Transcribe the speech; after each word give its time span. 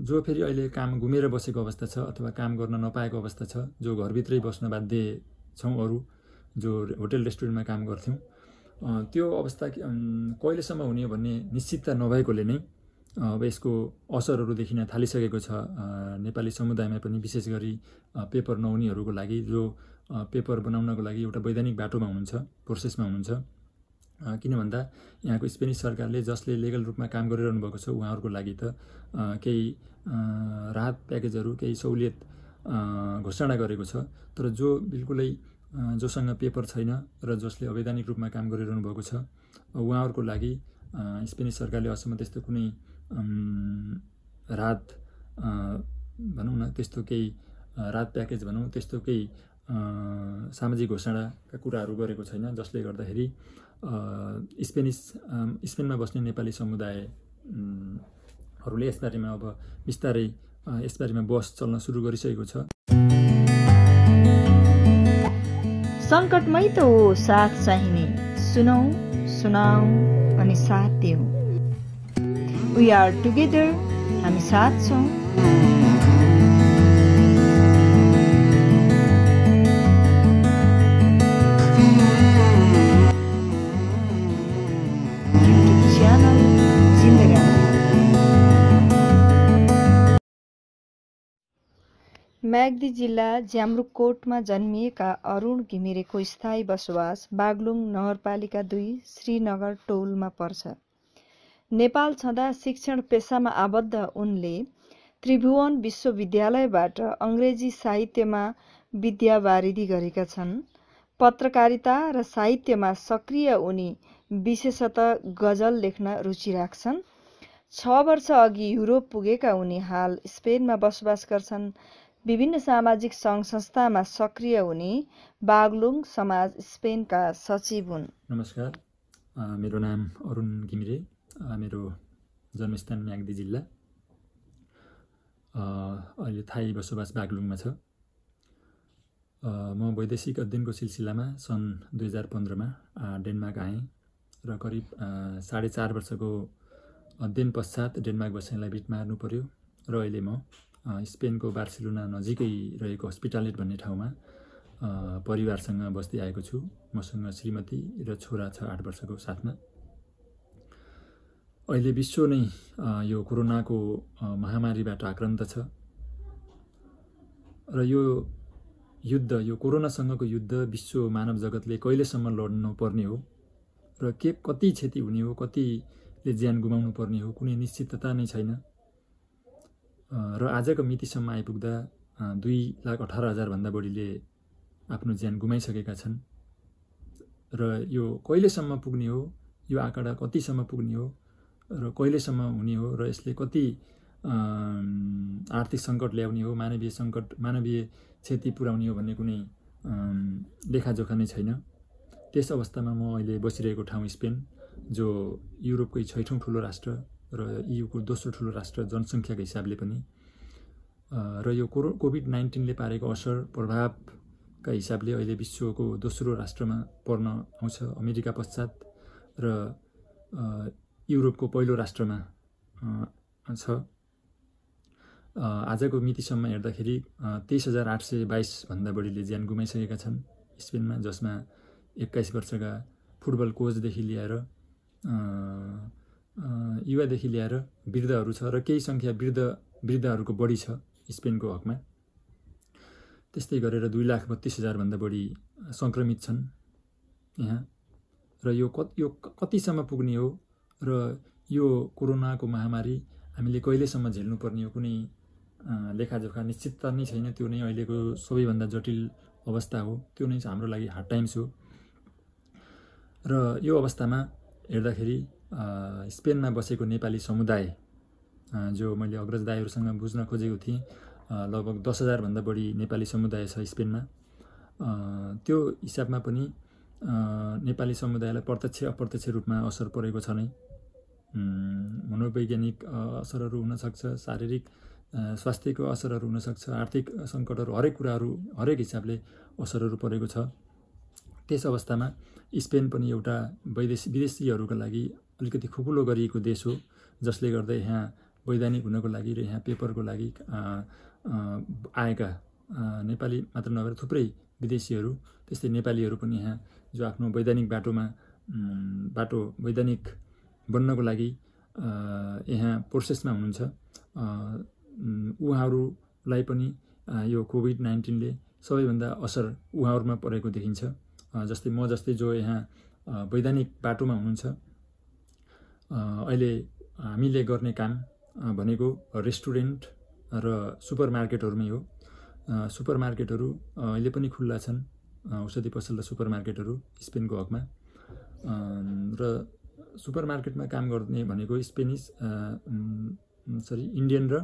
जो 0.00 0.20
फेरि 0.22 0.40
अहिले 0.42 0.68
काम 0.74 0.98
घुमेर 1.00 1.26
बसेको 1.28 1.60
अवस्था 1.60 1.86
छ 1.86 1.98
अथवा 2.10 2.30
काम 2.38 2.56
गर्न 2.58 2.74
नपाएको 2.84 3.18
अवस्था 3.18 3.44
छ 3.46 3.56
जो 3.82 3.96
घरभित्रै 3.96 4.38
बस्न 4.42 4.68
बाध्य 4.70 5.20
छौँ 5.56 5.74
अरू 5.82 5.98
जो 6.58 6.70
होटेल 7.00 7.24
रेस्टुरेन्टमा 7.24 7.62
काम 7.62 7.86
गर्थ्यौँ 7.86 8.16
त्यो 9.12 9.30
अवस्था 9.32 9.68
कहिलेसम्म 9.78 10.82
हुने 10.82 11.06
भन्ने 11.06 11.34
निश्चितता 11.54 11.94
नभएकोले 11.94 12.44
नै 12.44 12.58
अब 13.22 13.44
यसको 13.44 13.72
असरहरू 14.18 14.54
देखिन 14.60 14.84
थालिसकेको 14.92 15.38
छ 15.38 15.48
नेपाली 16.26 16.50
समुदायमा 16.50 16.98
पनि 16.98 17.18
विशेष 17.22 17.48
गरी 17.54 17.72
पेपर 18.34 18.56
नहुनेहरूको 18.66 19.12
लागि 19.14 19.38
जो 19.46 19.62
पेपर 20.34 20.60
बनाउनको 20.66 21.02
लागि 21.02 21.22
एउटा 21.22 21.40
वैधानिक 21.46 21.76
बाटोमा 21.76 22.06
हुनुहुन्छ 22.06 22.34
प्रोसेसमा 22.66 23.04
हुनुहुन्छ। 23.06 23.30
किन 24.20 24.56
भन्दा 24.56 24.80
यहाँको 25.24 25.48
स्पेनिस 25.48 25.80
सरकारले 25.80 26.22
जसले 26.22 26.56
लिगल 26.56 26.84
रूपमा 26.84 27.06
काम 27.14 27.28
गरिरहनु 27.28 27.60
भएको 27.60 27.78
छ 27.78 27.88
उहाँहरूको 27.90 28.28
लागि 28.28 28.54
त 28.62 28.74
केही 29.42 29.64
राहत 30.76 30.96
प्याकेजहरू 31.08 31.54
केही 31.56 31.74
सहुलियत 31.74 32.16
घोषणा 33.24 33.54
गरेको 33.56 33.84
छ। 33.84 33.96
तर 34.36 34.48
जो 34.50 34.68
बिल्कुलै 34.92 35.30
जोसँग 35.98 36.30
पेपर 36.40 36.64
छैन 36.66 36.90
र 37.24 37.34
जसले 37.36 37.68
अवैधानिक 37.68 38.06
रूपमा 38.08 38.28
काम 38.28 38.50
गरिरहनु 38.50 38.82
भएको 38.82 39.02
छ 39.02 39.14
उहाँहरूको 39.74 40.22
लागि 40.22 40.52
स्पेनिस 41.30 41.54
सरकारले 41.58 41.88
अहिलेसम्म 41.88 42.16
त्यस्तो 42.16 42.40
कुनै 42.46 42.66
राहत 44.50 44.84
भनौँ 46.36 46.56
न 46.56 46.70
त्यस्तो 46.76 47.02
केही 47.02 47.26
राहत 47.76 48.08
प्याकेज 48.14 48.44
भनौँ 48.44 48.68
त्यस्तो 48.70 48.98
केही 49.00 49.22
सामाजिक 50.54 50.88
घोषणाका 50.88 51.58
कुराहरू 51.58 51.94
गरेको 51.96 52.24
छैन 52.24 52.54
जसले 52.54 52.82
गर्दाखेरि 52.82 53.26
स्पेनिस 53.82 54.98
स्पेनमा 55.70 55.96
बस्ने 56.02 56.20
नेपाली 56.20 56.52
समुदायहरूले 56.60 58.06
यसबारेमा 58.88 59.28
अब 59.36 59.44
बिस्तारै 59.86 60.26
यसबारेमा 60.86 61.22
बस 61.30 61.46
चल्न 61.58 61.74
सुरु 61.84 61.98
गरिसकेको 62.06 62.44
छ। 62.50 62.52
सङ्कटमै 66.08 66.66
त 66.68 66.78
हो 66.88 66.96
साथ 67.20 67.52
चाहिने। 67.64 68.04
सुनौ 68.44 68.80
सुनाऊ 69.36 69.82
अनि 70.40 70.56
साथ 70.56 70.92
दिउँ 71.02 71.24
वी 72.76 72.84
आर 73.00 73.08
टुगेदर 73.24 73.68
हामी 74.24 74.42
साथ 74.50 74.72
छौँ। 74.88 75.04
म्याग्दी 92.54 92.88
जिल्ला 92.96 93.28
ज्याम्रुकोटमा 93.52 94.38
जन्मिएका 94.48 95.06
अरुण 95.30 95.62
घिमिरेको 95.70 96.20
स्थायी 96.32 96.64
बसोबास 96.66 97.22
बागलुङ 97.40 97.78
नगरपालिका 97.94 98.60
दुई 98.74 98.84
श्रीनगर 99.12 99.72
टोलमा 99.88 100.28
पर्छ। 100.42 100.74
नेपाल 101.72 102.14
छँदा 102.20 102.44
शिक्षण 102.58 103.00
पेसामा 103.10 103.50
आबद्ध 103.62 104.02
उनले 104.24 104.52
त्रिभुवन 105.22 105.80
विश्वविद्यालयबाट 105.86 107.00
अङ्ग्रेजी 107.26 107.70
साहित्यमा 107.78 108.44
विद्यावारिधि 108.94 109.86
गरेका 109.86 110.26
छन्। 110.34 110.54
पत्रकारिता 111.20 111.96
र 112.10 112.22
साहित्यमा 112.28 112.92
सक्रिय 113.00 113.52
उनी 113.64 113.88
विशेषत 114.30 115.02
गजल 115.42 115.82
लेख्न 115.86 116.14
रुचि 116.28 116.52
राख्छन्। 116.52 117.02
छ 117.74 118.00
वर्ष 118.06 118.30
अघि 118.38 118.72
युरोप 118.72 119.10
पुगेका 119.12 119.52
उनी 119.60 119.78
हाल 119.86 120.18
स्पेनमा 120.28 120.76
बसोबास 120.82 121.26
गर्छन्। 121.30 121.70
विभिन्न 122.24 122.58
सामाजिक 122.58 123.12
सङ्घ 123.12 123.44
संस्थामा 123.44 124.02
सक्रिय 124.08 124.58
हुने 124.58 124.92
बागलुङ 125.42 125.96
समाज 126.08 126.54
स्पेनका 126.68 127.20
सचिव 127.36 127.90
हुन्। 127.92 128.06
नमस्कार 128.30 128.78
मेरो 129.60 129.78
नाम 129.78 130.06
अरुण 130.30 130.48
घिमिरे 130.64 130.96
मेरो 131.60 131.80
जन्मस्थान 132.54 133.02
म्याग्दी 133.08 133.34
जिल्ला। 133.34 133.60
अहिले 135.54 136.42
थाई 136.48 136.72
बसोबास 136.72 137.12
बागलुङमा 137.18 137.56
छ। 137.56 137.76
म 139.76 139.92
वैदेशिक 140.00 140.40
अध्ययनको 140.40 140.72
सिलसिलामा 140.80 141.30
सन् 141.44 141.70
दुई 141.92 142.06
हजार 142.08 142.32
पन्ध्रमा 142.32 142.68
डेनमार्क 143.24 143.58
आएँ 143.68 143.80
र 144.48 144.56
करिब 144.64 144.84
साढे 145.44 145.68
चार 145.76 145.92
वर्षको 145.92 146.34
अध्ययन 147.20 147.50
पश्चात 147.56 148.04
डेनमार्क 148.06 148.32
बसाइलाई 148.34 148.70
बिट 148.76 148.90
मार्नु 148.90 149.14
पऱ्यो 149.22 149.42
र 149.92 149.94
अहिले 150.00 150.20
म 150.20 150.40
स्पेनको 150.84 151.50
बार्सिलोना 151.52 152.02
नजिकै 152.14 152.52
रहेको 152.80 153.08
हस्पिटालेट 153.08 153.56
भन्ने 153.56 153.76
ठाउँमा 153.82 154.08
परिवारसँग 155.24 155.82
बस्दै 155.96 156.18
आएको 156.20 156.42
छु। 156.42 156.56
मसँग 156.94 157.30
श्रीमती 157.32 157.78
र 158.04 158.16
छोरा 158.16 158.48
छ 158.50 158.62
आठ 158.68 158.80
वर्षको 158.86 159.16
साथमा। 159.16 159.52
अहिले 161.68 161.90
विश्व 161.92 162.26
नै 162.28 162.40
यो 163.08 163.22
कोरोनाको 163.24 163.76
महामारीबाट 164.44 165.04
आक्रान्त 165.04 165.42
छ। 165.48 165.64
र 167.72 167.78
यो 167.82 168.00
युद्ध 169.04 169.32
यो 169.40 169.56
कोरोनासँगको 169.56 170.24
युद्ध 170.24 170.52
विश्व 170.68 171.08
मानव 171.10 171.36
जगतले 171.38 171.76
कहिलेसम्म 171.80 172.28
लड्नु 172.36 172.70
पर्ने 172.76 173.04
हो 173.04 173.16
र 174.00 174.12
के 174.20 174.30
कति 174.44 174.70
क्षति 174.72 175.00
हुने 175.00 175.20
हो 175.20 175.32
कतिले 175.40 176.32
ज्यान 176.32 176.60
गुमाउनु 176.60 176.92
पर्ने 176.92 177.20
हो 177.20 177.32
कुनै 177.32 177.54
निश्चितता 177.56 178.12
नै 178.12 178.26
छैन। 178.26 178.50
र 180.10 180.42
आजको 180.48 180.82
मितिसम्म 180.82 181.30
आइपुग्दा 181.30 181.72
दुई 182.42 182.60
लाख 182.86 183.00
अठार 183.02 183.24
हजारभन्दा 183.24 183.70
बढीले 183.70 184.08
आफ्नो 184.94 185.12
ज्यान 185.20 185.38
गुमाइसकेका 185.38 185.94
छन्। 185.94 186.14
र 187.52 187.86
यो 187.88 188.04
कहिलेसम्म 188.26 188.78
पुग्ने 188.84 189.06
हो 189.06 189.20
यो 189.70 189.78
आँकडा 189.80 190.12
कतिसम्म 190.20 190.64
पुग्ने 190.70 190.94
हो 190.94 191.06
र 191.70 191.90
कहिलेसम्म 191.98 192.40
हुने 192.58 192.74
हो 192.74 192.94
र 192.96 193.08
यसले 193.08 193.32
कति 193.40 193.64
आर्थिक 194.24 195.80
सङ्कट 195.80 196.14
ल्याउने 196.14 196.42
हो 196.42 196.54
मानवीय 196.54 196.90
सङ्कट 196.90 197.26
मानवीय 197.40 197.82
क्षति 198.22 198.50
पुर्याउने 198.56 198.86
हो 198.88 198.94
भन्ने 198.94 199.14
कुनै 199.14 199.38
लेखाजोखा 200.72 201.14
नै 201.14 201.26
छैन। 201.26 201.50
त्यस 202.32 202.48
अवस्थामा 202.52 202.92
म 202.94 203.02
अहिले 203.16 203.38
बसिरहेको 203.38 203.82
ठाउँ 203.90 204.08
स्पेन 204.14 204.34
जो 204.90 205.06
युरोपकै 205.62 206.02
छैठौँ 206.10 206.38
ठुलो 206.42 206.60
राष्ट्र। 206.60 206.90
र 207.34 207.64
युको 207.68 208.00
दोस्रो 208.10 208.30
ठुलो 208.32 208.50
राष्ट्र 208.50 208.84
जनसङ्ख्याको 208.92 209.42
हिसाबले 209.42 209.76
पनि 209.82 209.98
र 211.44 211.46
यो 211.54 211.66
कोरो 211.74 211.90
कोभिड 212.02 212.26
नाइन्टिनले 212.28 212.74
पारेको 212.74 213.06
असर 213.10 213.36
प्रभावका 213.54 214.70
हिसाबले 214.72 215.12
अहिले 215.12 215.34
विश्वको 215.34 215.84
दोस्रो 215.98 216.34
राष्ट्रमा 216.34 216.76
पर्न 217.06 217.26
आउँछ 217.62 217.76
अमेरिका 217.82 218.32
पश्चात 218.38 218.70
र 219.40 219.46
युरोपको 221.08 221.46
पहिलो 221.54 221.74
राष्ट्रमा 221.74 222.18
छ। 223.48 223.70
आजको 225.36 226.00
मितिसम्म 226.00 226.46
हेर्दाखेरि 226.46 226.96
तेइस 227.48 227.64
हजार 227.68 227.88
आठ 227.88 228.02
सय 228.02 228.24
बाइसभन्दा 228.24 228.90
बढीले 228.92 229.22
ज्यान 229.24 229.46
गुमाइसकेका 229.46 229.96
छन्। 229.96 230.16
स्पेनमा 230.58 230.96
जसमा 231.02 231.32
एक्काइस 231.96 232.34
वर्षका 232.34 232.72
फुटबल 233.22 233.50
कोचदेखि 233.58 234.02
लिएर 234.02 234.32
युवादेखि 236.36 237.28
ल्याएर 237.28 237.54
वृद्धहरू 237.88 238.32
छ 238.32 238.42
र 238.54 238.60
केही 238.66 238.80
सङ्ख्या 238.80 239.12
वृद्ध 239.20 239.40
वृद्धहरूको 239.84 240.32
बढी 240.34 240.56
छ 240.56 240.66
स्पेनको 241.10 241.46
हकमा। 241.54 241.74
त्यस्तै 243.34 243.58
गरेर 243.60 243.84
दुई 243.88 244.04
लाख 244.04 244.22
बत्तिस 244.30 244.58
हजारभन्दा 244.58 244.96
बढी 245.04 245.22
सङ्क्रमित 245.80 246.18
छन् 246.22 246.40
यहाँ। 247.38 247.60
र 248.42 248.46
यो 248.52 248.68
कति 248.76 249.02
यो 249.02 249.08
कतिसम्म 249.40 249.82
पुग्ने 249.90 250.14
हो 250.14 250.28
र 250.82 250.90
यो 251.50 251.66
कोरोनाको 251.96 252.46
महामारी 252.46 252.96
हामीले 253.36 253.60
कहिलेसम्म 253.66 254.10
झेल्नुपर्ने 254.10 254.62
हो 254.64 254.70
कुनै 254.70 254.94
लेखाजोखा 255.98 256.42
निश्चितता 256.42 256.90
नै 256.90 257.04
छैन 257.10 257.26
त्यो 257.32 257.46
नै 257.48 257.60
अहिलेको 257.60 257.98
सबैभन्दा 258.24 258.66
जटिल 258.74 259.00
अवस्था 259.46 259.78
हो 259.86 259.92
त्यो 260.16 260.26
नै 260.26 260.38
हाम्रो 260.44 260.66
लागि 260.74 260.86
हार्ड 260.94 261.06
टाइम्स 261.10 261.36
हो। 261.36 261.44
र 263.24 263.32
यो 263.62 263.72
अवस्थामा 263.78 264.18
हेर्दाखेरि 264.70 265.16
स्पेनमा 266.10 266.50
बसेको 266.50 266.84
नेपाली 266.84 267.18
समुदाय 267.20 267.64
जो 268.74 268.94
मैले 268.96 269.16
अग्रज 269.16 269.42
दाईहरूसँग 269.44 269.98
बुझ्न 270.00 270.24
खोजेको 270.26 270.56
थिएँ 270.58 270.78
लगभग 271.30 271.82
दस 271.86 272.02
हजारभन्दा 272.02 272.40
बढी 272.42 272.66
नेपाली 272.74 273.06
समुदाय 273.06 273.46
छ 273.46 273.58
स्पेनमा। 273.64 274.00
त्यो 275.46 275.58
हिसाबमा 275.82 276.18
पनि 276.26 276.44
नेपाली 277.64 277.94
समुदायलाई 277.94 278.42
प्रत्यक्ष 278.42 278.84
अप्रत्यक्ष 278.84 279.28
रूपमा 279.28 279.56
असर 279.68 279.88
परेको 279.94 280.20
छ 280.20 280.30
नै। 280.30 280.46
मनोवैज्ञानिक 282.10 282.84
असरहरू 283.22 283.58
हुनसक्छ 283.62 284.02
शारीरिक 284.24 284.64
स्वास्थ्यको 285.40 285.82
असरहरू 285.84 286.26
हुनसक्छ 286.26 286.68
आर्थिक 286.82 287.04
सङ्कटहरू 287.32 287.72
हरेक 287.74 287.94
कुराहरू 287.96 288.30
हरेक 288.58 288.78
हिसाबले 288.78 289.16
असरहरू 289.62 289.96
परेको 290.02 290.26
छ। 290.26 290.36
त्यस 291.48 291.66
अवस्थामा 291.66 292.06
स्पेन 292.58 292.88
पनि 292.90 293.10
एउटा 293.10 293.36
वैदेशी 293.76 294.10
विदेशीहरूका 294.10 294.74
लागि 294.74 295.04
अलिकति 295.40 295.66
खुकुलो 295.68 296.04
गरिएको 296.04 296.40
देश 296.40 296.66
हो 296.66 296.72
जसले 297.22 297.50
गर्दा 297.52 297.74
यहाँ 297.74 298.02
वैधानिक 298.46 298.82
हुनको 298.84 299.08
लागि 299.08 299.32
र 299.34 299.40
यहाँ 299.40 299.60
पेपरको 299.66 300.02
लागि 300.02 300.28
आएका 301.96 302.28
नेपाली 303.08 303.40
मात्र 303.54 303.70
नभएर 303.70 303.94
थुप्रै 304.02 304.24
विदेशीहरू 304.62 305.12
त्यस्तै 305.48 305.68
नेपालीहरू 305.68 306.16
पनि 306.16 306.36
यहाँ 306.38 306.56
जो 306.94 307.04
आफ्नो 307.06 307.28
वैधानिक 307.36 307.68
बाटोमा 307.68 308.04
बाटो 309.16 309.38
वैधानिक 309.60 310.02
बन्नको 310.68 311.02
लागि 311.02 311.28
यहाँ 312.54 312.72
प्रोसेसमा 312.90 313.32
हुनुहुन्छ। 313.32 313.60
उहाँहरूलाई 315.42 316.42
पनि 316.48 316.66
यो 317.32 317.44
कोभिड 317.52 317.80
नाइन्टिनले 317.80 318.30
सबैभन्दा 318.62 319.08
असर 319.26 319.44
उहाँहरूमा 319.74 320.14
परेको 320.24 320.50
देखिन्छ। 320.50 320.82
जस्तै 321.50 321.70
म 321.70 321.86
जस्तै 321.88 322.14
जो 322.14 322.32
यहाँ 322.34 322.58
वैधानिक 323.32 323.68
बाटोमा 323.82 324.14
हुनुहुन्छ 324.14 324.44
अहिले 325.90 326.50
हामीले 326.98 327.42
गर्ने 327.44 327.72
काम 327.72 327.92
भनेको 328.56 328.88
रेस्टुरेन्ट 329.16 329.80
र 330.34 330.46
सुपर 330.80 331.10
मार्केटहरूमै 331.10 331.68
हो। 331.68 331.78
सुपर 332.70 332.96
मार्केटहरू 332.96 333.48
अहिले 333.78 334.10
पनि 334.10 334.28
खुल्ला 334.28 334.58
छन् 334.58 334.80
औषधि 335.24 335.70
पसल 335.76 335.98
र 335.98 336.02
सुपर 336.02 336.28
मार्केटहरू 336.28 336.74
स्पेनको 337.00 337.34
हकमा। 337.40 337.60
र 339.20 339.22
सुपर 339.96 340.24
मार्केटमा 340.26 340.64
काम 340.66 340.84
गर्ने 340.90 341.24
भनेको 341.24 341.60
स्पेनिस 341.62 342.02
सरी 343.68 343.84
इन्डियन 344.00 344.24
र 344.32 344.34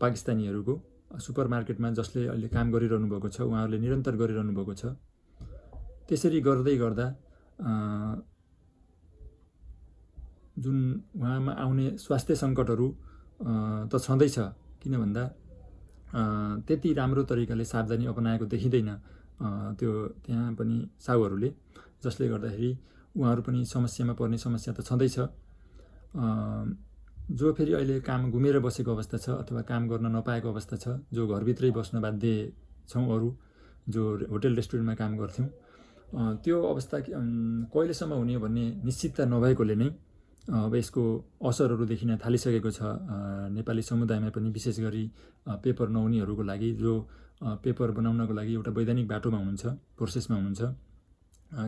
पाकिस्तानीहरूको 0.00 0.74
सुपर 1.20 1.46
मार्केटमा 1.48 1.90
जसले 1.92 2.26
अहिले 2.26 2.48
काम 2.48 2.66
गरिरहनु 2.72 3.06
भएको 3.08 3.28
छ 3.28 3.40
उहाँहरूले 3.46 3.78
निरन्तर 3.78 4.14
गरिरहनु 4.16 4.52
भएको 4.58 4.74
छ। 4.74 4.84
त्यसरी 6.08 6.40
गर्दै 6.40 6.76
गर्दा 6.76 7.06
जुन 10.56 10.76
उहाँमा 11.16 11.52
आउने 11.62 11.86
स्वास्थ्य 11.98 12.34
सङ्कटहरू 12.36 12.88
त 13.90 13.92
छँदैछ। 13.98 14.38
किन 14.82 14.94
भन्दा 14.98 15.24
त्यति 16.66 16.92
राम्रो 16.92 17.22
तरिकाले 17.24 17.64
सावधानी 17.64 18.06
अपनाएको 18.06 18.44
देखिँदैन 18.52 18.90
त्यो 19.78 19.90
त्यहाँ 20.26 20.52
पनि 20.58 20.76
साहुहरूले। 21.00 21.48
जसले 22.04 22.28
गर्दाखेरि 22.28 22.70
उहाँहरू 23.16 23.42
पनि 23.42 23.64
समस्यामा 23.64 24.12
पर्ने 24.20 24.38
समस्या 24.38 24.74
त 24.74 24.80
छँदैछ। 24.84 25.16
जो 27.32 27.52
फेरि 27.56 27.72
अहिले 27.72 28.00
काम 28.04 28.30
घुमेर 28.30 28.58
बसेको 28.60 28.90
अवस्था 28.92 29.18
छ 29.18 29.28
अथवा 29.42 29.60
काम 29.64 29.88
गर्न 29.88 30.06
नपाएको 30.16 30.48
अवस्था 30.52 30.76
छ 30.76 30.86
जो 31.14 31.26
घरभित्रै 31.26 31.70
बस्न 31.72 32.00
बाध्य 32.02 32.52
छौँ 32.88 33.04
अरू 33.08 33.28
जो 33.88 34.02
होटेल 34.30 34.56
रेस्टुरेन्टमा 34.56 34.94
काम 35.00 35.16
गर्थ्यौँ 35.18 35.48
त्यो 36.44 36.56
अवस्था 36.62 36.98
कहिलेसम्म 37.08 38.12
हुने 38.12 38.36
भन्ने 38.44 38.64
निश्चितता 38.84 39.24
नभएकोले 39.32 39.74
नै 39.74 39.88
अब 40.42 40.74
यसको 40.74 41.02
असरहरू 41.38 41.84
देखिन 41.86 42.16
थालिसकेको 42.18 42.70
छ। 42.70 42.80
नेपाली 43.54 43.82
समुदायमा 43.82 44.28
पनि 44.34 44.50
विशेष 44.50 44.80
गरी 44.80 45.04
पेपर 45.62 45.88
नहुनेहरूको 45.88 46.42
लागि 46.42 46.70
जो 46.82 46.92
पेपर 47.62 47.90
बनाउनको 47.94 48.32
लागि 48.34 48.52
एउटा 48.54 48.70
वैधानिक 48.70 49.06
बाटोमा 49.08 49.38
हुनुहुन्छ 49.38 49.64
प्रोसेसमा 49.98 50.36
हुनुहुन्छ। 50.36 50.62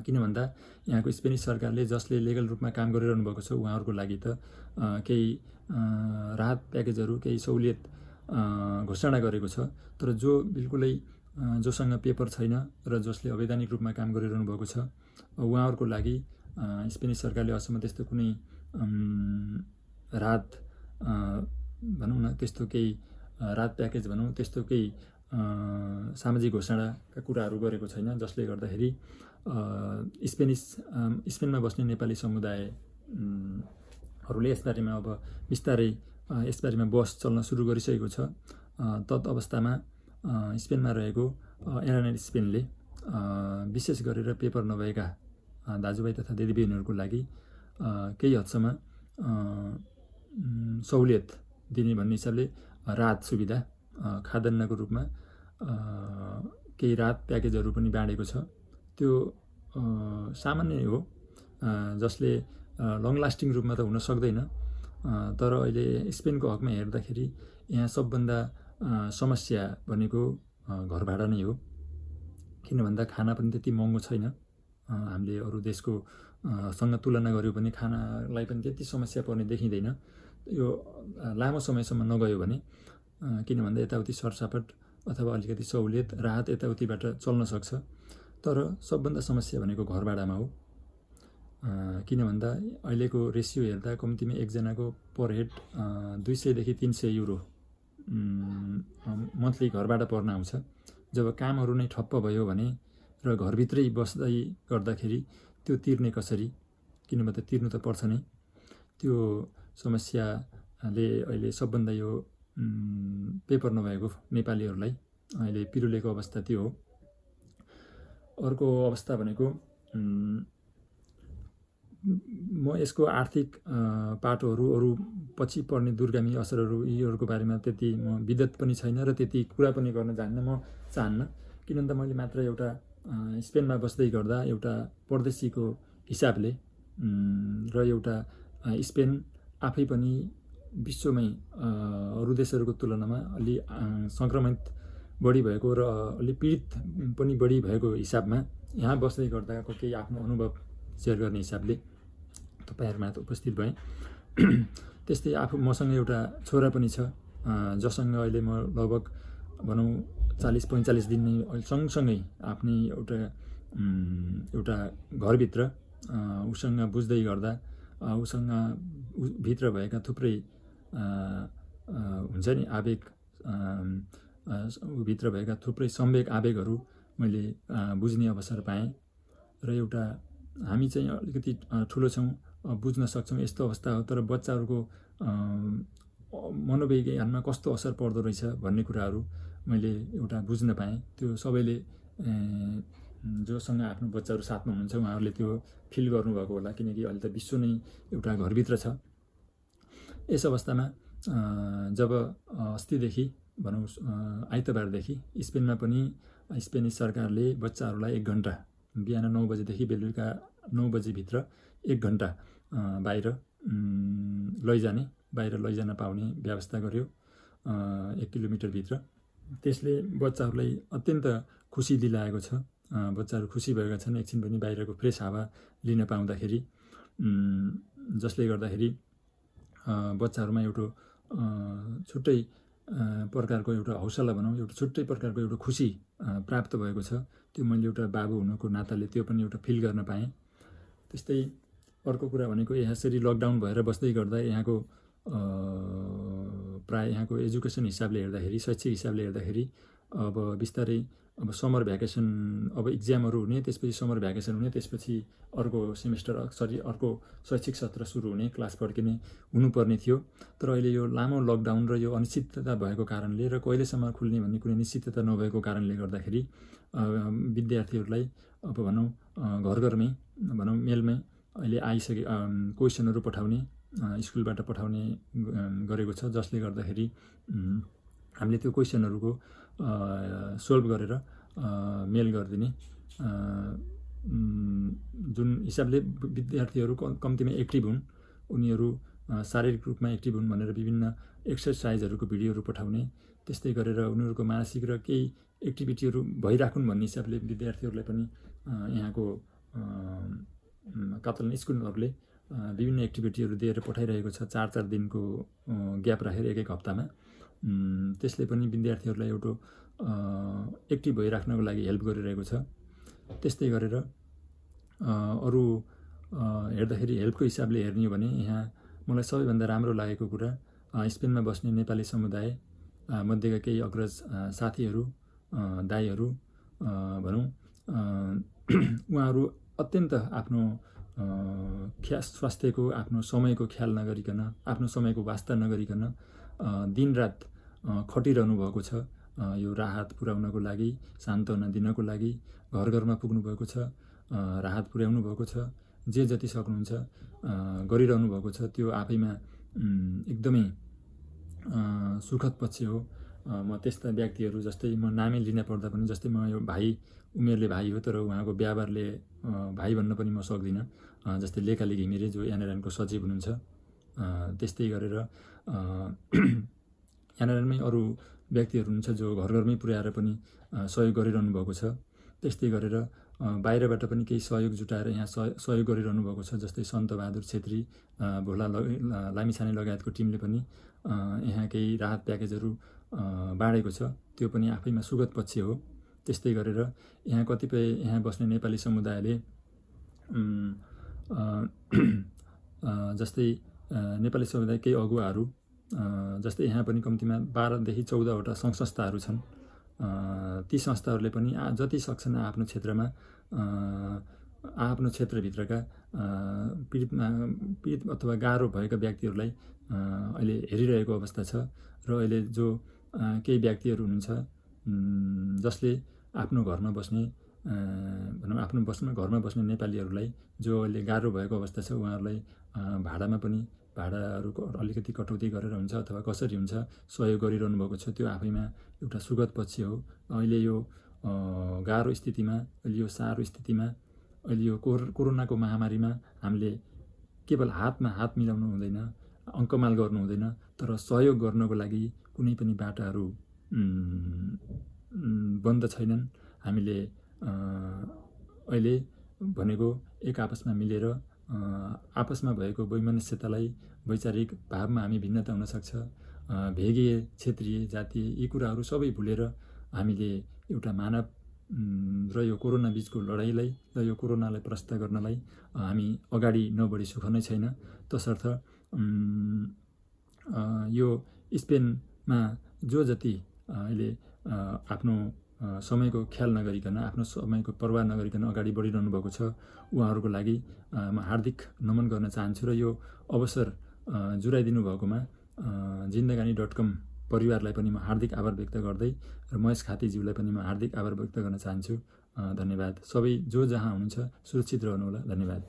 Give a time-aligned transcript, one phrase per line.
[0.03, 0.43] किन भन्दा
[0.89, 4.39] यहाँको स्पेनिस सरकारले जसले लिगल रूपमा काम गरिरहनु भएको छ उहाँहरूको लागि त
[5.07, 5.27] केही
[6.41, 7.79] राहत प्याकेजहरू केही सहुलियत
[8.91, 9.71] घोषणा गरेको छ।
[10.01, 10.93] तर जो बिल्कुलै
[11.63, 12.55] जोसँग पेपर छैन
[12.87, 14.91] र जसले अवैधानिक रूपमा काम गरिरहनु भएको छ
[15.39, 16.17] उहाँहरूको लागि
[16.91, 18.29] स्पेनिस सरकारले अझसम्म त्यस्तो कुनै
[18.75, 20.47] राहत
[21.01, 22.91] भनौँ न त्यस्तो केही
[23.41, 24.87] राहत प्याकेज भनौँ त्यस्तो केही
[26.15, 28.91] सामाजिक घोषणाका कुराहरू गरेको छैन जसले गर्दाखेरि
[30.25, 30.63] स्पेनिस
[31.29, 32.51] स्पेनमा बस्ने नेपाली समुदायहरूले
[34.51, 35.07] यसबारेमा अब
[35.51, 35.91] बिस्तारै
[36.49, 38.19] यसबारेमा बस चल्न सुरु गरिसकेको छ
[39.05, 39.73] तत् अवस्थामा
[40.57, 41.25] स्पेनमा रहेको
[41.83, 42.63] एरानाइट स्पेनले
[43.71, 45.07] विशेष गरेर पेपर नभएका
[45.79, 47.21] दाजुभाइ तथा दिदीबहिनीहरूको लागि
[47.81, 48.67] केही हदसम्म
[50.83, 51.27] सहुलियत
[51.75, 52.45] दिने भन्ने हिसाबले
[52.99, 53.59] राहत सुविधा
[54.27, 55.03] खाद्यान्नको रूपमा
[56.79, 58.35] केही राहत प्याकेजहरू पनि बाँडेको छ।
[58.99, 59.11] त्यो
[60.35, 60.99] सामान्य हो।
[62.03, 62.33] जसले
[63.05, 64.39] लङ लास्टिङ रूपमा त हुन सक्दैन।
[65.39, 67.27] तर अहिले स्पेनको हकमा हेर्दाखेरि
[67.71, 68.39] यहाँ सबभन्दा
[69.15, 70.23] समस्या भनेको
[70.91, 71.53] घर भाडा नै हो।
[72.65, 74.25] किन भन्दा खाना पनि त्यति महँगो छैन।
[74.89, 75.93] हामीले अरू देशको
[76.45, 79.89] सँग तुलना गऱ्यो भने खानालाई पनि त्यति समस्या पर्ने देखिँदैन।
[80.53, 80.67] यो
[81.41, 82.57] लामो समयसम्म नगयो भने
[83.49, 84.65] किन भन्दा यताउति सरसापट
[85.09, 87.75] अथवा अलिकति सहुलियत राहत यताउतिबाट चल्न सक्छ।
[88.45, 90.47] तर सबभन्दा समस्या भनेको घर भाडामा हो।
[92.05, 92.49] किन भन्दा
[92.85, 95.51] अहिलेको रेसियो हेर्दा कम्तीमा एकजनाको पर हेड
[96.25, 97.37] दुई सयदेखि तिन सय युरो
[99.41, 100.53] मन्थली घरबाट पर्न आउँछ।
[101.15, 102.67] जब कामहरू नै ठप्प भयो भने
[103.25, 104.37] र घरभित्रै बस्दै
[104.71, 105.19] गर्दाखेरि
[105.67, 106.47] त्यो तिर्ने कसरी?
[107.09, 108.19] किनभने त तिर्नु त पर्छ नै।
[109.01, 109.15] त्यो
[109.83, 112.11] समस्याले अहिले सबभन्दा यो
[113.49, 114.93] पेपर नभएको नेपालीहरूलाई
[115.31, 116.69] अहिले पिरुलेको अवस्था त्यो हो।
[118.47, 119.47] अर्को अवस्था भनेको
[122.05, 123.49] म यसको आर्थिक
[124.23, 124.89] पाटोहरू अरू
[125.39, 129.91] पछि पर्ने दुर्गामी असरहरू यीहरूको बारेमा त्यति म विदत पनि छैन र त्यति कुरा पनि
[129.97, 130.61] गर्न जान्न म
[130.95, 131.21] चाहन्न।
[131.67, 132.69] किन भन्दा मैले मात्र एउटा
[133.41, 134.73] स्पेनमा बस्दै गर्दा एउटा
[135.09, 135.65] परदेशीको
[136.11, 136.51] हिसाबले
[137.71, 138.17] र एउटा
[138.83, 139.11] स्पेन
[139.63, 140.13] आफै पनि
[140.87, 141.27] विश्वमै
[142.19, 143.55] अरू देशहरूको तुलनामा अलि
[144.11, 144.61] सङ्क्रमित
[145.23, 145.81] बढी भएको र
[146.21, 146.69] अलि पीडित
[147.19, 148.39] पनि बढी भएको हिसाबमा
[148.77, 150.51] यहाँ बस्दै गर्दाको केही आफ्नो अनुभव
[150.99, 151.75] सेयर गर्ने हिसाबले
[152.67, 153.73] तपाईँहरूमा उपस्थित भएँ।
[155.07, 157.01] त्यस्तै आफू मसँग एउटा छोरा पनि छ
[157.79, 159.05] जसँग अहिले म लगभग
[159.63, 159.91] भनौँ
[160.43, 162.19] चालिस पैँचालिस दिन नै सँगसँगै
[162.51, 163.17] आफ्नै एउटा
[164.55, 164.77] एउटा
[165.19, 165.61] घरभित्र
[166.51, 167.53] उसँग बुझ्दै गर्दा
[168.23, 168.51] उसँग
[169.47, 170.35] भित्र भएका थुप्रै
[172.33, 173.01] हुन्छ नि आवेग
[175.09, 176.77] भित्र भएका थुप्रै सम्वेक आवेगहरू
[177.21, 177.43] मैले
[178.01, 178.87] बुझ्ने अवसर पाएँ।
[179.65, 180.03] र एउटा
[180.69, 181.53] हामी चाहिँ अलिकति
[181.91, 182.29] ठुलो छौँ
[182.83, 184.79] बुझ्न सक्छौँ यस्तो अवस्था हो तर बच्चाहरूको
[186.69, 189.21] मनोविज्ञानमा कस्तो असर पर्दो रहेछ भन्ने कुराहरू
[189.69, 191.77] मैले एउटा बुझ्न पाएँ। त्यो सबैले
[193.49, 195.49] जोसँग आफ्नो बच्चाहरू साथमा हुनुहुन्छ उहाँहरूले त्यो
[195.93, 197.71] फिल गर्नुभएको होला किनकि अहिले त विश्व नै
[198.13, 198.87] एउटा घरभित्र छ।
[200.31, 200.85] यस अवस्थामा
[201.99, 202.11] जब
[202.77, 203.25] अस्तिदेखि
[203.65, 203.83] भनौँ
[204.53, 206.01] आइतबारदेखि स्पेनमा पनि
[206.61, 208.53] स्पेनिस सरकारले बच्चाहरूलाई एक घन्टा
[208.95, 210.27] बिहान नौ बजीदेखि बेलुका
[210.75, 211.45] नौ बजीभित्र
[211.85, 212.29] एक घन्टा
[213.07, 213.27] बाहिर
[214.69, 215.05] लैजाने
[215.35, 217.05] बाहिर लैजान पाउने व्यवस्था गर्यो
[218.23, 218.95] एक किलोमिटरभित्र।
[219.63, 221.27] त्यसले बच्चाहरूलाई अत्यन्त
[221.73, 222.49] खुसी दिलाएको छ।
[222.93, 225.43] बच्चाहरू खुसी भएका छन्। एकछिन पनि बाहिरको फ्रेस हावा
[225.87, 226.59] लिन पाउँदाखेरि
[228.23, 228.89] जसले गर्दाखेरि
[230.21, 230.85] बच्चाहरूमा एउटा
[232.09, 232.39] छुट्टै
[233.35, 235.89] प्रकारको एउटा हौसला भनौँ एउटा छुट्टै प्रकारको एउटा खुसी
[236.49, 237.13] प्राप्त भएको छ।
[237.55, 240.27] त्यो मैले एउटा बाबु हुनुको नाताले त्यो पनि एउटा फिल गर्न पाएँ।
[241.11, 241.41] त्यस्तै
[242.05, 244.75] अर्को कुरा भनेको यसरी लकडाउन भएर बस्दै गर्दा यहाँको
[245.27, 249.65] प्रायः यहाँको एजुकेसन हिसाबले हेर्दाखेरि शैक्षिक हिसाबले हेर्दाखेरि
[250.17, 250.99] अब बिस्तारै
[251.43, 252.27] अब समर भ्याकेसन
[252.77, 255.15] अब इक्जामहरू हुने त्यसपछि समर भ्याकेसन हुने त्यसपछि
[255.59, 257.09] अर्को सेमेस्टर सरी अर्को
[257.49, 259.13] शैक्षिक सत्र सुरु हुने क्लास फर्किने
[259.55, 260.17] हुनुपर्ने थियो।
[260.61, 264.77] तर अहिले यो लामो लकडाउन र यो अनिश्चितता भएको कारणले र कहिलेसम्म खुल्ने भन्ने कुनै
[264.77, 266.41] निश्चितता नभएको कारणले गर्दाखेरि
[267.57, 268.31] विद्यार्थीहरूलाई
[268.65, 269.07] अब भनौँ
[269.67, 270.09] घर घरमै
[270.59, 271.17] भनौँ मेलमै
[271.57, 272.25] अहिले आइसके
[272.79, 273.59] क्वेसनहरू पठाउने
[273.97, 275.03] स्कुलबाट पठाउने
[275.89, 277.07] गरेको छ जसले गर्दाखेरि
[278.35, 279.31] हामीले त्यो क्वेसनहरूको
[280.59, 281.13] सोल्भ गरेर
[282.11, 282.69] मेल गरिदिने।
[285.37, 285.99] जुन हिसाबले
[286.37, 288.01] विद्यार्थीहरू कम्तीमा एक्टिभ हुन्
[288.51, 288.89] उनीहरू
[289.45, 291.15] शारीरिक रूपमा एक्टिभ हुन् भनेर विभिन्न
[291.47, 293.03] एक्सर्साइजहरूको भिडियोहरू पठाउने
[293.47, 295.25] त्यस्तै गरेर उनीहरूको मानसिक र केही
[295.63, 298.23] एक्टिभिटीहरू भइराखुन् भन्ने हिसाबले विद्यार्थीहरूलाई पनि
[298.99, 299.25] यहाँको
[301.25, 302.09] कातल स्कुलहरूले
[302.79, 305.21] विभिन्न एक्टिभिटीहरू दिएर पठाइरहेको छ चार चार दिनको
[306.05, 307.05] ग्याप राखेर एक एक हप्तामा।
[308.21, 309.51] त्यसले पनि विद्यार्थीहरूलाई एउटा
[310.95, 312.55] एक्टिभ भइराख्नको लागि हेल्प गरिरहेको छ।
[313.43, 313.95] त्यस्तै गरेर
[315.47, 315.63] अरू
[316.77, 318.63] हेर्दाखेरि हेल्पको हिसाबले हेर्ने हो भने यहाँ
[319.09, 320.51] मलाई सबैभन्दा राम्रो लागेको कुरा
[321.15, 322.49] स्पेनमा बस्ने नेपाली समुदाय
[323.29, 324.13] मध्येका केही अग्रज
[324.59, 325.03] साथीहरू
[325.91, 326.29] दाईहरू
[327.25, 327.45] भनौँ
[329.11, 329.43] उहाँहरू
[329.81, 330.63] अत्यन्त आफ्नो
[331.17, 336.03] ख्या स्वास्थ्यको आफ्नो समयको ख्याल नगरिकन आफ्नो समयको वास्ता नगरिकन
[336.95, 337.37] दिनरात
[338.11, 338.91] खटिरहनु भएको छ।
[339.35, 340.91] यो राहत पुर्याउनको लागि
[341.21, 342.33] सान्त्वना दिनको लागि
[342.75, 343.75] घर घरमा पुग्नु भएको छ
[344.67, 345.55] राहत पुर्याउनु भएको छ
[346.07, 346.91] जे जति सक्नुहुन्छ
[347.91, 349.31] गरिरहनु भएको छ। त्यो आफैमा
[350.33, 350.65] एकदमै
[352.23, 352.99] सुखद पक्ष हो।
[353.47, 356.97] म त्यस्ता व्यक्तिहरू जस्तै म नामै लिन पर्दा पनि जस्तै म यो भाइ
[357.37, 359.07] उमेरले भाइ हो तर उहाँको व्यवहारले
[359.79, 360.85] भाइ भन्न पनि म सक्दिनँ।
[361.43, 363.49] जस्तै लेखाले घिमिरे जो एनआरएनको सचिव हुनुहुन्छ।
[364.61, 365.15] त्यस्तै गरेर
[367.43, 368.01] एनआरएनमै अरू
[368.57, 370.33] व्यक्तिहरू हुनुहुन्छ जो घर घरमै पुर्याएर पनि
[370.95, 371.83] सहयोग गरिरहनु भएको छ।
[372.43, 372.97] त्यस्तै गरेर
[373.41, 375.27] बाहिरबाट पनि केही सहयोग जुटाएर यहाँ
[375.59, 377.81] सहयोग गरिरहनु भएको छ जस्तै सन्तबहादुर छेत्री
[378.47, 378.67] भोला
[379.37, 380.59] लामिछाने लगायतको टिमले पनि
[381.51, 382.71] यहाँ केही राहत प्याकेजहरू
[383.15, 384.03] बाँडेको छ।
[384.37, 385.75] त्यो पनि आफैमा सुगत पक्ष हो।
[386.27, 386.81] त्यस्तै गरेर
[387.27, 389.35] यहाँ कतिपय यहाँ बस्ने नेपाली समुदायले
[393.21, 393.49] जस्तै
[394.25, 395.45] नेपाली समुदाय केही अगुवाहरू
[396.45, 399.39] जस्तै यहाँ पनि कम्तीमा बाह्रदेखि चौधवटा सङ्घ संस्थाहरू छन्।
[400.69, 403.07] ती संस्थाहरूले पनि जति सक्छन् आफ्नो क्षेत्रमा
[404.89, 405.79] आफ्नो क्षेत्रभित्रका
[406.91, 407.27] पीडितमा
[407.83, 409.51] पीडित अथवा गाह्रो भएका व्यक्तिहरूलाई
[410.35, 411.55] अहिले हेरिरहेको अवस्था छ।
[412.09, 412.67] र अहिले जो
[413.17, 414.31] केही व्यक्तिहरू हुनुहुन्छ
[415.65, 415.93] जसले
[416.43, 417.23] आफ्नो घरमा बस्ने
[418.43, 422.39] भनौँ आफ्नो बस्न घरमा बस्ने नेपालीहरूलाई जो अहिले गाह्रो भएको अवस्था छ उहाँहरूलाई
[423.07, 423.61] भाडामा पनि
[423.97, 426.75] भाडाहरूको अलिकति कटौती गरेर हुन्छ अथवा कसरी हुन्छ
[427.17, 428.65] सहयोग गरिरहनु भएको छ त्यो आफैमा
[429.03, 429.97] एउटा सुगत पक्ष हो।
[430.35, 430.77] अहिले यो
[431.89, 433.87] गाह्रो स्थितिमा अहिले यो साह्रो स्थितिमा
[434.45, 436.11] अहिले यो कोर कोरोनाको महामारीमा
[436.43, 436.71] हामीले
[437.49, 438.99] केवल हातमा हात मिलाउनु हुँदैन।
[439.47, 440.45] अङ्कमाल गर्नु हुँदैन
[440.79, 442.03] तर सहयोग गर्नको लागि
[442.35, 443.27] कुनै पनि बाटाहरू
[445.65, 446.23] बन्द छैनन्।
[446.65, 446.99] हामीले
[448.73, 448.95] अहिले
[449.59, 449.89] भनेको
[450.29, 451.05] एक आपसमा मिलेर
[452.23, 453.67] आपसमा भएको वैमनस्यतालाई
[454.09, 455.91] वैचारिक भावमा हामी भिन्नता हुनसक्छ।
[456.79, 459.41] भेगीय क्षेत्रीय जातीय यी कुराहरू सबै भुलेर
[459.97, 460.31] हामीले
[460.73, 461.25] एउटा मानव
[462.35, 465.37] र यो कोरोना बिचको लडाइँलाई र यो कोरोनालाई प्रस्त गर्नलाई
[465.77, 467.65] हामी अगाडि नबढी सुख नै छैन।
[468.13, 468.45] तसर्थ
[470.99, 471.09] यो
[471.63, 472.41] स्पेनमा
[472.85, 473.35] जो जति
[473.71, 474.11] अहिले
[474.95, 475.15] आफ्नो
[475.89, 479.41] समयको ख्याल नगरिकन आफ्नो समयको प्रवाह नगरिकन अगाडि बढिरहनु भएको छ
[479.95, 480.57] उहाँहरूको लागि
[481.15, 481.59] म हार्दिक
[481.89, 482.91] नमन गर्न चाहन्छु र यो
[483.33, 483.67] अवसर
[484.43, 485.19] जुराइदिनु भएकोमा
[486.15, 486.89] जिन्दगानी डट कम
[487.31, 489.11] परिवारलाई पनि म हार्दिक आभार व्यक्त गर्दै
[489.53, 491.95] र महेश खातीज्यूलाई पनि म हार्दिक आभार व्यक्त गर्न चाहन्छु।
[492.61, 494.17] धन्यवाद। सबै जो जहाँ हुनुहुन्छ
[494.51, 495.63] सुरक्षित रहनुहोला। धन्यवाद।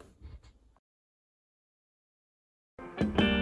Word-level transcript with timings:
Thank 2.97 3.19
you. 3.19 3.34